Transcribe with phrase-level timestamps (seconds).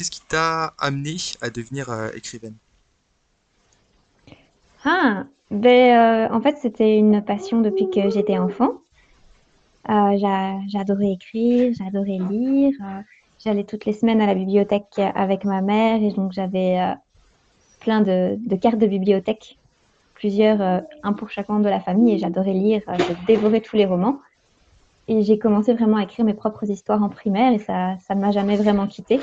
[0.00, 2.56] qu'est-ce qui t'a amené à devenir euh, écrivaine?
[4.84, 8.80] Ah, ben, euh, en fait, c'était une passion depuis que j'étais enfant.
[9.88, 12.72] Euh, j'a- j'adorais écrire, j'adorais lire.
[13.38, 16.78] j'allais toutes les semaines à la bibliothèque avec ma mère et donc j'avais
[17.80, 19.58] plein de, de cartes de bibliothèque,
[20.14, 20.60] plusieurs,
[21.04, 22.82] un pour membre de la famille et j'adorais lire.
[22.88, 24.20] je dévorais tous les romans.
[25.10, 28.30] Et j'ai commencé vraiment à écrire mes propres histoires en primaire et ça, ne m'a
[28.30, 29.18] jamais vraiment quittée.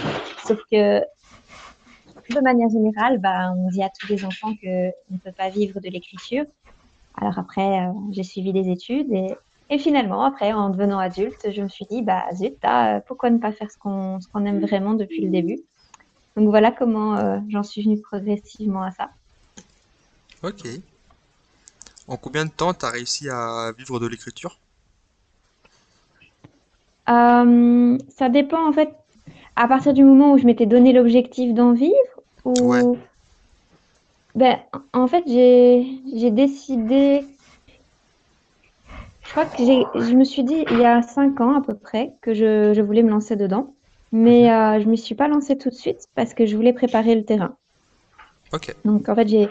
[0.45, 5.31] Sauf que de manière générale, bah, on dit à tous les enfants qu'on ne peut
[5.31, 6.43] pas vivre de l'écriture.
[7.15, 9.33] Alors après, euh, j'ai suivi des études et,
[9.69, 13.37] et finalement, après, en devenant adulte, je me suis dit, bah zut, ah, pourquoi ne
[13.37, 15.61] pas faire ce qu'on qu'on aime vraiment depuis le début?
[16.35, 19.09] Donc voilà comment euh, j'en suis venue progressivement à ça.
[20.43, 20.67] Ok.
[22.09, 24.59] En combien de temps t'as réussi à vivre de l'écriture?
[27.09, 28.93] Euh, ça dépend en fait,
[29.55, 31.95] à partir du moment où je m'étais donné l'objectif d'en vivre,
[32.61, 32.83] Ouais.
[32.83, 32.97] ou
[34.35, 34.57] ben,
[34.93, 37.25] en fait, j'ai décidé
[39.25, 42.15] Je crois que je me suis dit il y a cinq ans à peu près
[42.21, 43.75] que je, je voulais me lancer dedans,
[44.11, 44.51] mais Mhm.
[44.51, 47.13] euh, je ne me suis pas lancée tout de suite parce que je voulais préparer
[47.13, 47.55] le terrain.
[48.51, 48.75] Ok.
[48.83, 49.49] Donc en fait, j'ai,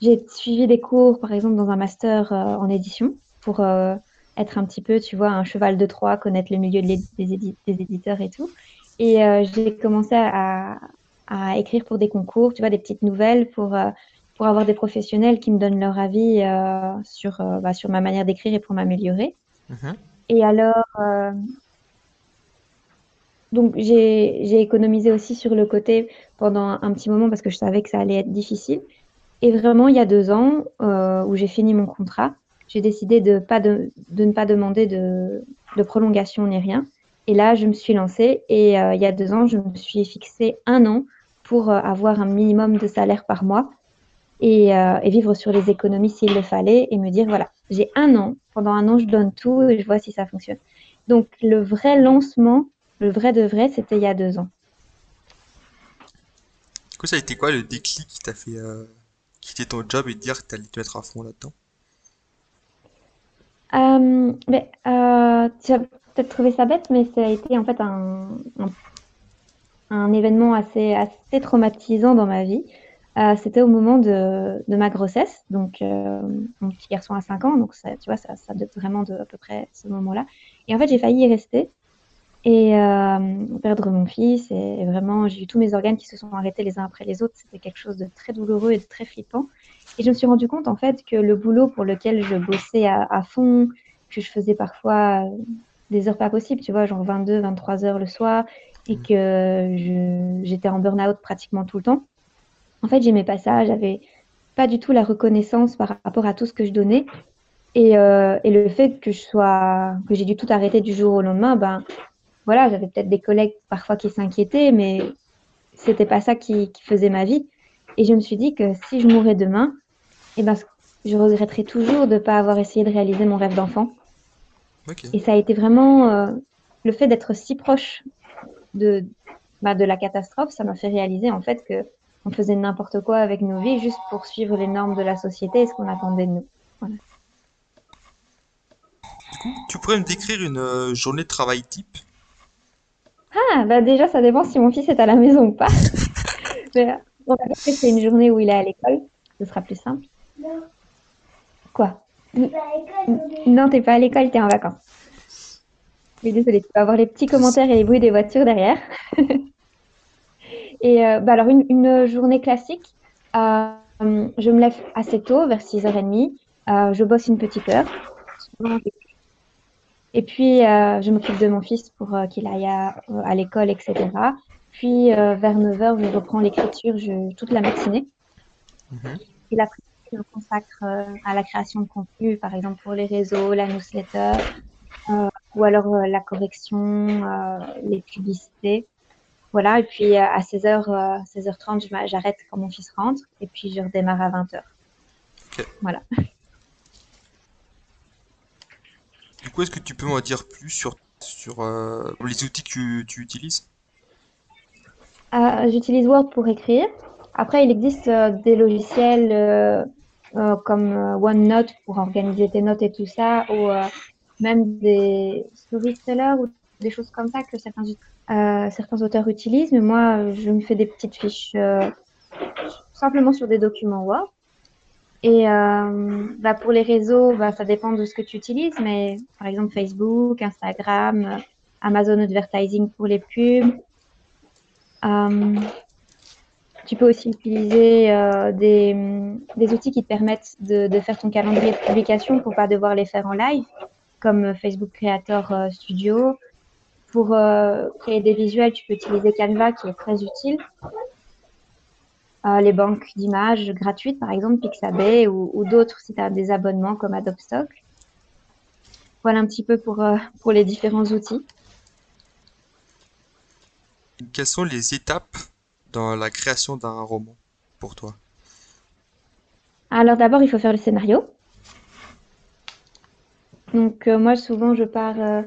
[0.00, 3.96] j'ai suivi des cours, par exemple, dans un master euh, en édition pour euh,
[4.36, 7.02] être un petit peu, tu vois, un cheval de Troie, connaître le milieu de des,
[7.18, 8.50] édi- des éditeurs et tout.
[8.98, 10.78] Et euh, j'ai commencé à,
[11.26, 13.90] à écrire pour des concours, tu vois, des petites nouvelles pour, euh,
[14.36, 18.24] pour avoir des professionnels qui me donnent leur avis euh, sur, bah, sur ma manière
[18.24, 19.36] d'écrire et pour m'améliorer.
[19.68, 19.94] Mhm.
[20.28, 20.84] Et alors,
[23.50, 27.82] donc j'ai économisé aussi sur le côté pendant un, petit moment parce que je savais
[27.82, 28.80] que ça allait être difficile.
[29.42, 32.34] Et vraiment, il y a deux ans, où j'ai fini mon contrat,
[32.72, 35.44] j'ai décidé de, ne pas demander de,
[35.84, 36.86] prolongation ni rien.
[37.26, 39.76] Et là, je me suis lancée et euh, il y a deux ans, je me
[39.76, 41.04] suis fixé un an
[41.44, 43.70] pour euh, avoir un minimum de salaire par mois
[44.40, 47.90] et, euh, et vivre sur les économies s'il le fallait et me dire, voilà, j'ai
[47.94, 50.58] un an, pendant un an, je donne tout et je vois si ça fonctionne.
[51.08, 54.48] Donc, le vrai lancement, le vrai de vrai, c'était il y a deux ans.
[56.90, 58.56] Du coup, ça a été quoi le déclic qui t'a fait
[59.40, 61.52] quitter ton job et dire que t'allais te mettre à fond là-dedans?
[63.74, 67.80] Euh, mais euh, tu vas peut-être trouver ça bête, mais ça a été en fait
[67.80, 68.28] un,
[69.90, 72.64] un, événement assez, assez traumatisant dans ma vie.
[73.18, 77.56] Euh, c'était au moment de, de ma grossesse, donc mon petit garçon a 5 ans,
[77.56, 80.26] donc tu vois, ça, ça date vraiment de à peu près ce moment-là.
[80.68, 81.70] Et en fait, j'ai failli y rester
[82.44, 86.32] et euh, perdre mon fils, et, vraiment, j'ai eu tous mes organes qui se sont
[86.32, 87.34] arrêtés les uns après les autres.
[87.36, 89.46] C'était quelque chose de très douloureux et de très flippant.
[89.98, 92.86] Et je me suis rendu compte en fait que le boulot pour lequel je bossais
[92.86, 93.68] à, à fond,
[94.10, 95.36] que je faisais parfois euh,
[95.90, 98.44] des heures pas possibles, tu vois, genre 22, 23 heures le soir,
[98.88, 99.02] et Mhm.
[99.02, 102.06] que j'étais en burn-out pratiquement tout le temps.
[102.82, 104.00] En fait, j'aimais pas ça, j'avais
[104.54, 107.06] pas du tout la reconnaissance par rapport à tout ce que je donnais.
[107.74, 111.14] Et, euh, et le fait que je sois, que j'ai dû tout arrêter du jour
[111.14, 111.84] au lendemain, ben
[112.46, 115.00] voilà, j'avais peut-être des collègues parfois qui s'inquiétaient, mais
[115.74, 117.48] c'était pas ça qui, qui faisait ma vie.
[117.96, 119.74] Et je me suis dit que si je mourais demain,
[120.36, 120.54] eh ben,
[121.04, 123.90] je regretterais toujours de ne pas avoir essayé de réaliser mon rêve d'enfant.
[125.12, 126.32] Et ça a été vraiment euh,
[126.84, 128.02] le fait d'être si proche
[128.74, 129.04] de,
[129.60, 131.86] bah, de la catastrophe, ça m'a fait réaliser en fait que
[132.24, 135.62] on faisait n'importe quoi avec nos vies juste pour suivre les normes de la société
[135.62, 136.46] et ce qu'on attendait de nous.
[136.80, 136.94] Voilà.
[139.32, 141.98] Du coup, tu pourrais me décrire une euh, journée de travail type?
[143.54, 145.68] Ah, bah déjà, ça dépend si mon fils est à la maison ou pas.
[146.74, 146.96] Mais,
[147.26, 149.00] on va dire que c'est une journée où il est à l'école,
[149.40, 150.06] ce sera plus simple.
[151.72, 152.06] Quoi?
[152.34, 152.50] N-
[153.08, 154.82] n- Non, t'es pas à l'école, t'es en vacances.
[156.22, 158.78] Oui, désolée, tu vas avoir les petits commentaires et les bruits des voitures derrière.
[160.80, 162.94] Et euh, bah alors, une, une journée classique,
[163.36, 163.72] euh,
[164.38, 166.32] je me lève assez tôt, vers 6h30.
[166.68, 167.86] Euh, je bosse une petite heure.
[168.38, 168.78] Souvent,
[170.14, 173.70] Et puis, euh, je m'occupe de mon fils pour euh, qu'il aille à, à l'école,
[173.70, 174.34] etc.
[174.70, 178.08] Puis, euh, vers 9h, je reprends l'écriture je- toute la matinée.
[178.90, 179.18] Mhm.
[179.50, 183.06] Et l'après-midi, je me consacre euh, à la création de contenu, par exemple pour les
[183.06, 184.36] réseaux, la newsletter,
[185.10, 188.88] euh, ou alors euh, la correction, euh, les publicités.
[189.52, 193.22] Voilà, et puis euh, à 16h, euh, 16h30, je m'a- j'arrête quand mon fils rentre,
[193.40, 194.64] et puis je redémarre à 20h.
[195.58, 195.66] Ok.
[195.82, 196.02] Voilà.
[199.42, 203.02] Du coup, est-ce que tu peux m'en dire plus sur, sur euh, les outils que
[203.02, 203.68] tu, utilises?
[205.34, 206.86] Euh, j'utilise Word pour écrire.
[207.34, 209.86] Après, il existe euh, des logiciels
[210.64, 213.68] comme OneNote pour organiser tes notes et tout ça, ou
[214.40, 216.48] même des storytellers ou
[216.80, 220.74] des choses comme ça que certains ut- certains auteurs utilisent, mais moi, je me fais
[220.74, 221.54] des petites fiches
[222.92, 224.32] simplement sur des documents Word.
[225.22, 229.16] Et euh, bah, pour les réseaux, bah, ça dépend de ce que tu utilises, mais
[229.38, 231.38] par exemple Facebook, Instagram,
[231.80, 233.76] Amazon Advertising pour les pubs.
[235.04, 235.56] Euh,
[236.86, 241.76] tu peux aussi utiliser euh, des, outils qui te permettent de, faire ton calendrier de
[241.76, 243.64] publication pour pas devoir les faire en live,
[244.20, 246.36] comme Facebook Creator euh, Studio.
[247.12, 250.56] Pour euh, créer des visuels, tu peux utiliser Canva qui est très utile.
[252.44, 256.50] Euh, les banques d'images gratuites, par exemple Pixabay ou, ou d'autres si tu as des
[256.50, 257.68] abonnements comme Adobe Stock.
[259.22, 261.46] Voilà un petit peu pour, euh, pour les différents outils.
[264.32, 265.36] Quelles sont les étapes
[265.92, 267.36] dans la création d'un roman
[267.78, 268.12] pour toi?
[269.90, 271.24] Alors d'abord, il faut faire le scénario.
[273.72, 275.44] Donc euh, moi, souvent, je pars,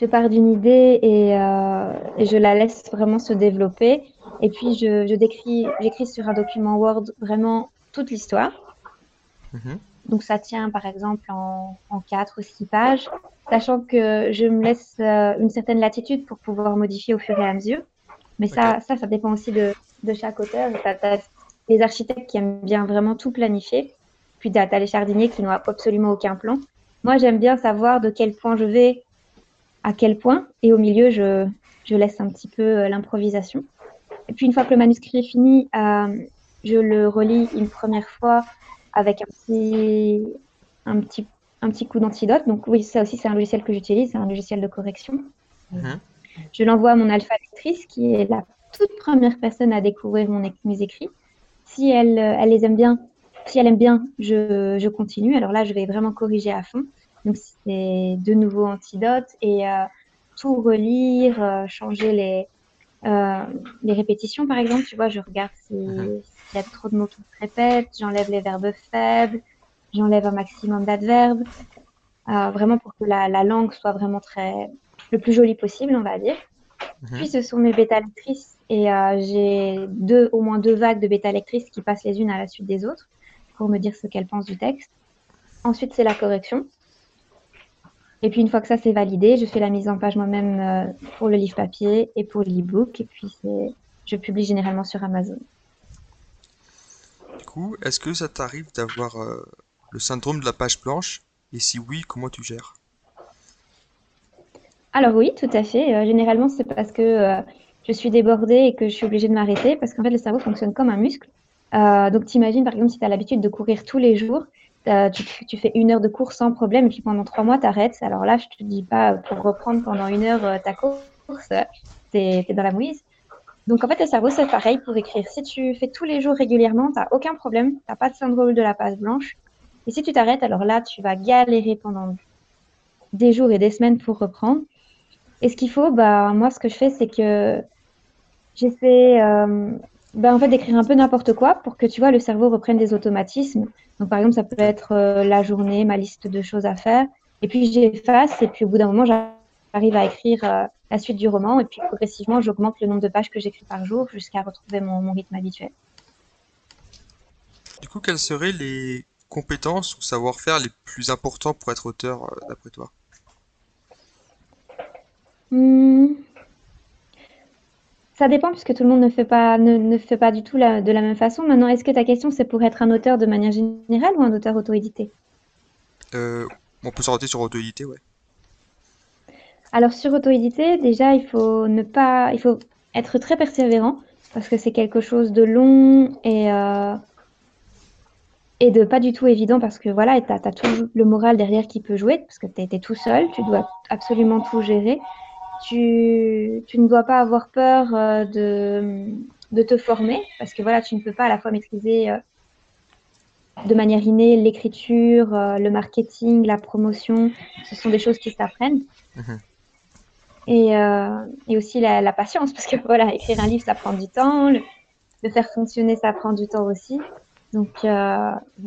[0.00, 4.02] je pars d'une idée et, et, je la laisse vraiment se développer.
[4.40, 8.52] Et puis, je, je décris, j'écris sur un document Word vraiment toute l'histoire.
[9.54, 9.78] -hmm.
[10.06, 13.08] Donc ça tient par exemple en, en 4 ou 6 pages,
[13.48, 17.54] sachant que je me laisse une certaine latitude pour pouvoir modifier au fur et à
[17.54, 17.82] mesure.
[18.38, 18.80] Mais ça, okay.
[18.80, 20.70] ça, ça dépend aussi de, de chaque auteur.
[20.82, 21.20] Tu as,
[21.68, 23.94] les architectes qui aiment bien vraiment tout planifier,
[24.40, 26.56] puis tu as, as, les jardiniers qui n'ont absolument aucun plan.
[27.04, 29.02] Moi, j'aime bien savoir de quel point je vais,
[29.84, 31.46] à quel point, et au milieu, je,
[31.84, 33.62] je laisse un petit peu l'improvisation.
[34.28, 36.16] Et puis, une fois que le manuscrit est fini, euh,
[36.64, 38.44] je le relis une première fois
[38.92, 40.22] avec un petit,
[40.86, 41.26] un petit,
[41.60, 42.46] un petit coup d'antidote.
[42.46, 45.14] Donc, oui, ça aussi, c'est un logiciel que j'utilise, c'est un logiciel de correction.
[45.72, 45.98] -hmm.
[46.52, 48.44] Je l'envoie à mon alpha lectrice, qui est la
[48.76, 51.10] toute première personne à découvrir mon, mes écrits.
[51.64, 52.98] Si elle, elle, les aime bien,
[53.46, 55.36] si elle aime bien, je, je, continue.
[55.36, 56.84] Alors là, je vais vraiment corriger à fond.
[57.24, 59.84] Donc, c'est de nouveaux antidotes et euh,
[60.36, 62.46] tout relire, euh, changer les,
[63.04, 63.44] euh,
[63.82, 64.84] les répétitions, par exemple.
[64.84, 68.30] Tu vois, je regarde s'il si y a trop de mots qui se répètent, j'enlève
[68.30, 69.40] les verbes faibles,
[69.92, 71.44] j'enlève un maximum d'adverbes,
[72.26, 74.70] vraiment pour que la, la langue soit vraiment très,
[75.10, 76.36] le plus joli possible, on va dire.
[77.02, 77.16] Mmh.
[77.16, 81.08] Puis ce sont mes bêta lectrices et euh, j'ai deux, au moins deux vagues de
[81.08, 83.08] bêta lectrices qui passent les unes à la suite des autres
[83.56, 84.90] pour me dire ce qu'elles pensent du texte.
[85.64, 86.66] Ensuite, c'est la correction.
[88.22, 90.60] Et puis une fois que ça c'est validé, je fais la mise en page moi-même
[90.60, 93.00] euh, pour le livre papier et pour l'e-book.
[93.00, 93.36] Et puis
[94.06, 95.38] je publie généralement sur Amazon.
[97.38, 99.44] Du coup, est-ce que ça t'arrive d'avoir euh,
[99.90, 101.22] le syndrome de la page blanche?
[101.52, 102.74] Et si oui, comment tu gères?
[104.92, 105.94] Alors oui, tout à fait.
[105.94, 107.42] Euh, généralement, c'est parce que euh,
[107.86, 110.38] je suis débordée et que je suis obligée de m'arrêter parce qu'en fait, le cerveau
[110.38, 111.28] fonctionne comme un muscle.
[111.72, 114.44] Donc, t'imagines, par exemple, si tu as l'habitude de courir tous les jours,
[114.84, 117.66] tu, tu, fais une heure de course sans problème et puis pendant trois mois, tu
[117.66, 117.98] arrêtes.
[118.02, 121.48] Alors là, je te dis pas pour reprendre pendant une heure ta course,
[122.12, 123.02] tu dans la mouise.
[123.66, 125.26] Donc, en fait, le cerveau, c'est pareil pour écrire.
[125.28, 127.78] Si tu fais tous les jours régulièrement, tu aucun problème.
[127.88, 129.36] Tu pas de syndrome de la page blanche.
[129.86, 132.16] Et si tu t'arrêtes, alors là, tu vas galérer pendant
[133.12, 134.62] des jours et des semaines pour reprendre.
[135.40, 137.62] Et ce qu'il faut, bah, moi, ce que je fais, c'est que
[138.54, 139.72] j'essaie euh,
[140.14, 142.76] bah, en fait, d'écrire un peu n'importe quoi pour que, tu vois, le cerveau reprenne
[142.76, 143.66] des automatismes.
[143.98, 147.06] Donc, par exemple, ça peut être euh, la journée, ma liste de choses à faire.
[147.40, 148.42] Et puis, j'efface.
[148.42, 151.60] Et puis, au bout d'un moment, j'arrive à écrire euh, la suite du roman.
[151.60, 155.00] Et puis, progressivement, j'augmente le nombre de pages que j'écris par jour jusqu'à retrouver mon,
[155.00, 155.70] mon rythme habituel.
[157.80, 162.68] Du coup, quelles seraient les compétences ou savoir-faire les plus importants pour être auteur, d'après
[162.68, 162.92] toi?
[165.50, 166.08] Hmm.
[168.14, 170.56] Ça dépend puisque tout le monde ne fait pas, ne, ne fait pas du tout
[170.56, 171.42] la, de la même façon.
[171.42, 174.32] Maintenant, est-ce que ta question c'est pour être un auteur de manière générale ou un
[174.32, 175.10] auteur auto-édité
[176.14, 176.46] euh,
[176.84, 177.98] On peut s'arrêter sur auto-édité, ouais.
[179.72, 182.58] Alors sur auto-édité, déjà il faut ne pas, il faut
[182.94, 184.00] être très persévérant
[184.34, 186.94] parce que c'est quelque chose de long et euh,
[188.60, 191.36] et de pas du tout évident parce que voilà, tu as, as, tout le moral
[191.36, 195.00] derrière qui peut jouer parce que tu es, tout seul, tu dois absolument tout gérer
[195.68, 199.06] tu, tu, ne dois pas avoir peur euh, de,
[199.52, 202.18] de, te former parce que voilà, tu ne peux pas à la fois maîtriser euh,
[203.66, 207.30] de manière innée l'écriture, euh, le marketing, la promotion.
[207.64, 208.82] Ce sont des choses qui s'apprennent.
[209.16, 209.22] Mmh.
[210.48, 210.70] Et,
[211.46, 214.50] et, aussi la, la, patience parce que voilà, écrire un livre, ça prend du temps.
[214.50, 214.60] Le,
[215.22, 217.00] le faire fonctionner, ça prend du temps aussi.
[217.52, 217.86] Donc,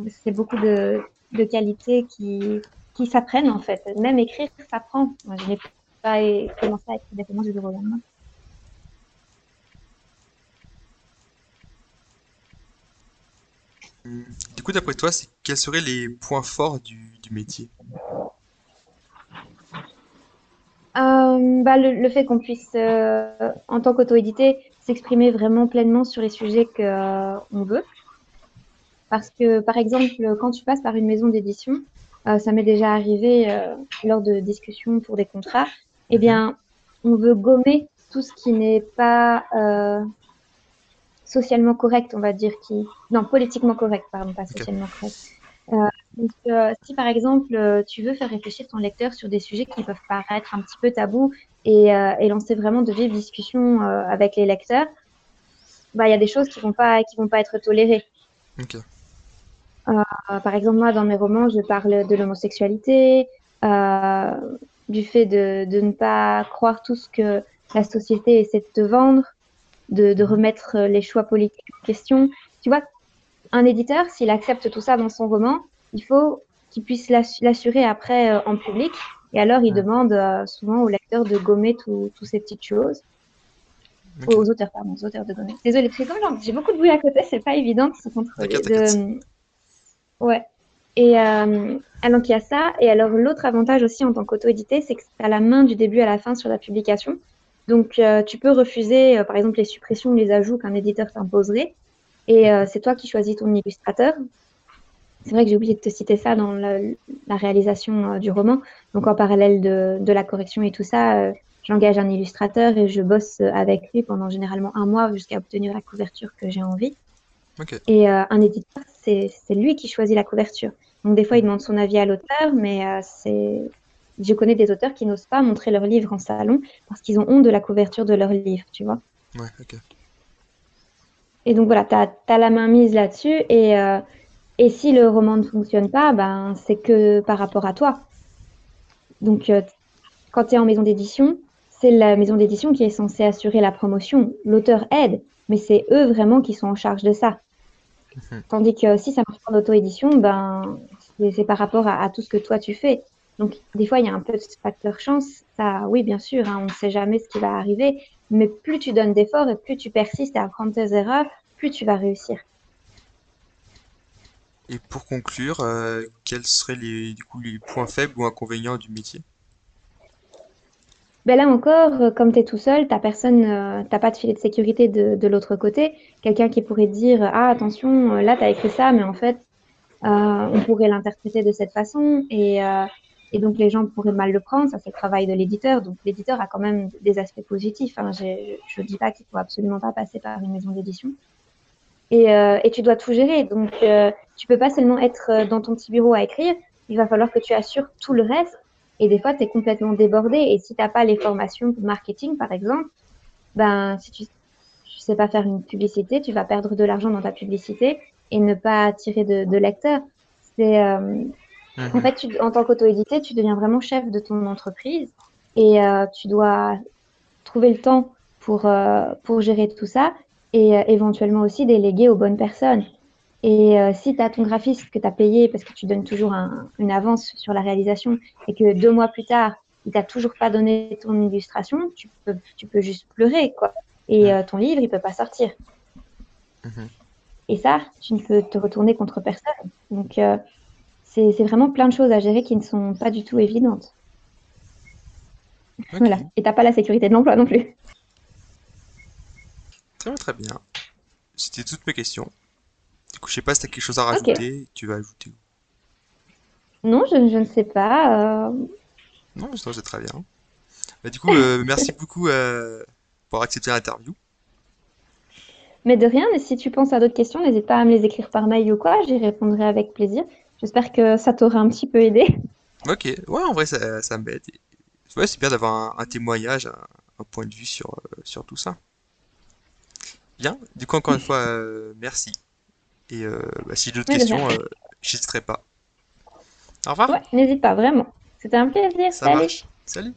[0.08, 1.02] c'est beaucoup de,
[1.34, 2.62] de qualités qui,
[2.94, 3.84] qui s'apprennent en fait.
[4.00, 5.14] Même écrire, ça prend.
[5.26, 5.58] Moi, je n'ai
[6.06, 6.22] pas
[6.62, 8.00] commencé à écrire des du jour au lendemain.
[14.56, 15.10] Du coup, d'après toi,
[15.44, 17.70] quels seraient les points forts du, du métier?
[20.96, 26.22] Euh, bah, le, le fait qu'on puisse, euh, en tant qu'auto-édité, s'exprimer vraiment pleinement sur
[26.22, 27.84] les sujets que euh, on veut.
[29.10, 31.82] Parce que, par exemple, quand tu passes par une maison d'édition,
[32.26, 33.48] ça m'est déjà arrivé
[34.04, 35.68] lors de discussions pour des contrats,
[36.10, 36.22] eh Mhm.
[36.22, 36.58] bien,
[37.04, 40.04] on veut gommer tout ce qui n'est pas euh,
[41.26, 42.86] socialement correct, on va dire, qui...
[43.12, 45.16] Non, politiquement correct, pardon, pas socialement correct.
[45.74, 49.66] Euh, donc, euh, si par exemple, tu veux faire réfléchir ton lecteur sur des sujets
[49.66, 51.34] qui peuvent paraître un petit peu tabous
[51.66, 54.88] et, et lancer vraiment de vives discussions avec les lecteurs,
[55.94, 58.04] bah, il y a des choses qui vont pas, qui vont pas être tolérées.
[59.86, 63.28] Par exemple, moi, dans mes romans, je parle de l'homosexualité,
[64.90, 68.82] du fait de, de ne pas croire tout ce que la société essaie de te
[68.82, 69.24] vendre,
[69.90, 70.32] de, de Mhm.
[70.32, 72.30] remettre les choix politiques en question.
[72.62, 72.82] Tu vois,
[73.52, 75.60] un éditeur, s'il accepte tout ça dans son roman,
[75.94, 78.92] il faut qu'il puisse l'assu- l'assurer après euh, en public.
[79.34, 83.02] Et alors, il demande euh, souvent au lecteur de gommer tout- toutes ces petites choses.
[84.28, 85.54] Aux auteurs, pardon, aux auteurs de gommer.
[85.64, 85.90] Désolée,
[86.42, 88.58] j'ai beaucoup de bruit à côté, c'est pas évident de se contrôler.
[88.64, 89.20] De...
[90.20, 90.46] Ouais.
[90.96, 92.74] Et euh, alors, il y a ça.
[92.80, 95.76] Et alors, l'autre avantage aussi en tant qu'auto-édité, c'est que tu as la main du
[95.76, 97.18] début à la fin sur la publication.
[97.68, 101.12] Donc, euh, tu peux refuser, euh, par exemple, les suppressions ou les ajouts qu'un éditeur
[101.12, 101.74] t'imposerait.
[102.28, 104.14] Et euh, c'est toi qui choisis ton illustrateur.
[105.24, 106.78] C'est vrai que j'ai oublié de te citer ça dans la,
[107.30, 108.62] réalisation euh, du roman.
[108.94, 111.34] Donc, en parallèle de, de la correction et tout ça, euh,
[111.64, 115.82] j'engage un illustrateur et je bosse avec lui pendant généralement un mois jusqu'à obtenir la
[115.82, 116.96] couverture que j'ai envie.
[117.88, 120.72] Et euh, un éditeur, c'est lui qui choisit la couverture.
[121.04, 123.62] Donc, des fois, il demande son avis à l'auteur, mais euh, c'est.
[124.18, 127.26] Je connais des auteurs qui n'osent pas montrer leur livre en salon parce qu'ils ont
[127.28, 129.00] honte de la couverture de leur livre, tu vois.
[129.38, 129.76] Ouais, ok.
[131.46, 133.44] Et donc voilà, tu as, la main mise là-dessus.
[133.50, 134.00] Et, euh,
[134.58, 138.00] et si le roman ne fonctionne pas, ben, c'est que par rapport à toi.
[139.22, 139.52] Donc,
[140.32, 141.38] quand tu es en maison d'édition,
[141.70, 144.34] c'est la maison d'édition qui est censée assurer la promotion.
[144.46, 147.42] L'auteur aide, mais c'est eux vraiment qui sont en charge de ça.
[148.16, 148.44] Mhm.
[148.50, 150.80] Tandis que si ça marche en auto-édition, ben,
[151.18, 153.04] c'est c'est par rapport à, à tout ce que toi tu fais.
[153.40, 155.44] Donc, des fois, il y a un peu de facteur chance.
[155.58, 158.02] Ça, oui, bien sûr, hein, on ne sait jamais ce qui va arriver.
[158.30, 161.26] Mais plus tu donnes d'efforts et plus tu persistes à apprendre tes erreurs,
[161.58, 162.40] plus tu vas réussir.
[164.70, 168.92] Et pour conclure, euh, quels seraient les, du coup, les points faibles ou inconvénients du
[168.92, 169.24] métier?
[171.26, 174.18] Ben là encore, euh, comme tu es tout seul, t'as personne, euh, t'as pas de
[174.18, 175.96] filet de sécurité de, de l'autre côté.
[176.22, 179.38] Quelqu'un qui pourrait dire, ah attention, euh, là tu as écrit ça, mais en fait,
[180.04, 182.60] on pourrait l'interpréter de cette façon et,
[183.32, 184.70] et donc les gens pourraient mal le prendre.
[184.70, 185.82] Ça, c'est le travail de l'éditeur.
[185.82, 187.98] Donc l'éditeur a quand même des aspects positifs.
[187.98, 188.12] Hein.
[188.12, 191.10] Je ne dis pas qu'il faut absolument pas passer par une maison d'édition.
[192.12, 193.46] Et, et tu dois tout gérer.
[193.46, 193.72] Donc
[194.38, 196.54] tu peux pas seulement être dans ton petit bureau à écrire.
[196.88, 198.60] Il va falloir que tu assures tout le reste.
[199.00, 200.38] Et des fois, tu es complètement débordé.
[200.38, 202.90] Et si tu n'as pas les formations de marketing, par exemple,
[203.56, 204.28] ben, si tu ne
[205.00, 208.00] sais pas faire une publicité, tu vas perdre de l'argent dans ta publicité
[208.32, 210.02] et ne pas attirer de, de lecteurs.
[210.58, 211.24] C'est, euh,
[211.94, 212.02] en Mhm.
[212.02, 215.14] fait, tu, en tant qu'auto-édité, tu deviens vraiment chef de ton entreprise
[215.56, 216.78] et euh, tu dois
[217.46, 220.16] trouver le temps pour, euh, pour gérer tout ça
[220.54, 222.86] et euh, éventuellement aussi déléguer aux bonnes personnes.
[223.48, 226.04] Et euh, si tu as ton graphiste que tu as payé parce que tu donnes
[226.04, 229.54] toujours un- une avance sur la réalisation et que deux mois plus tard,
[229.86, 233.76] il t'a toujours pas donné ton illustration, tu peux, tu peux juste pleurer, quoi.
[234.08, 235.52] Et euh, ton livre, il peut pas sortir.
[236.64, 236.90] Mhm.
[237.50, 239.70] Et ça, tu ne peux te retourner contre personne.
[239.92, 240.40] Donc, euh,
[241.04, 243.96] c'est vraiment plein de choses à gérer qui ne sont pas du tout évidentes.
[245.78, 246.00] Ok.
[246.00, 246.18] Voilà.
[246.36, 247.78] Et t'as pas la sécurité de l'emploi non plus.
[250.00, 250.62] Très bien, très bien.
[251.36, 252.32] C'était toutes mes questions.
[253.16, 254.70] Du coup, je sais pas si t'as quelque chose à rajouter.
[254.76, 255.34] Tu vas ajouter.
[256.84, 258.48] Non, je, je ne sais pas.
[258.48, 258.52] euh,
[259.36, 260.26] Non, non, c'est très bien.
[261.04, 262.84] Bah, du coup, euh, merci beaucoup euh,
[263.30, 264.16] pour accepter l'interview.
[265.86, 268.04] Mais de rien, et si tu penses à d'autres questions, n'hésite pas à me les
[268.06, 270.24] écrire par mail ou quoi, j'y répondrai avec plaisir.
[270.60, 272.26] J'espère que ça t'aura un petit peu aidé.
[272.88, 274.44] Ok, ouais, en vrai, ça, ça m'aide.
[275.18, 276.76] Ouais, c'est bien d'avoir un, un témoignage, un,
[277.20, 278.78] un point de vue sur, sur tout ça.
[280.38, 281.48] Bien, du coup, encore une fois,
[281.98, 282.32] merci.
[283.10, 284.58] Et euh, bah, si j'ai d'autres Oui, questions, euh,
[285.02, 285.66] j'hésiterai pas.
[286.88, 288.06] Au revoir, Ouais, n'hésite pas, vraiment.
[288.38, 289.12] C'était un plaisir.
[289.18, 289.30] ça Salut.
[289.30, 289.66] marche.
[289.86, 290.14] Salut.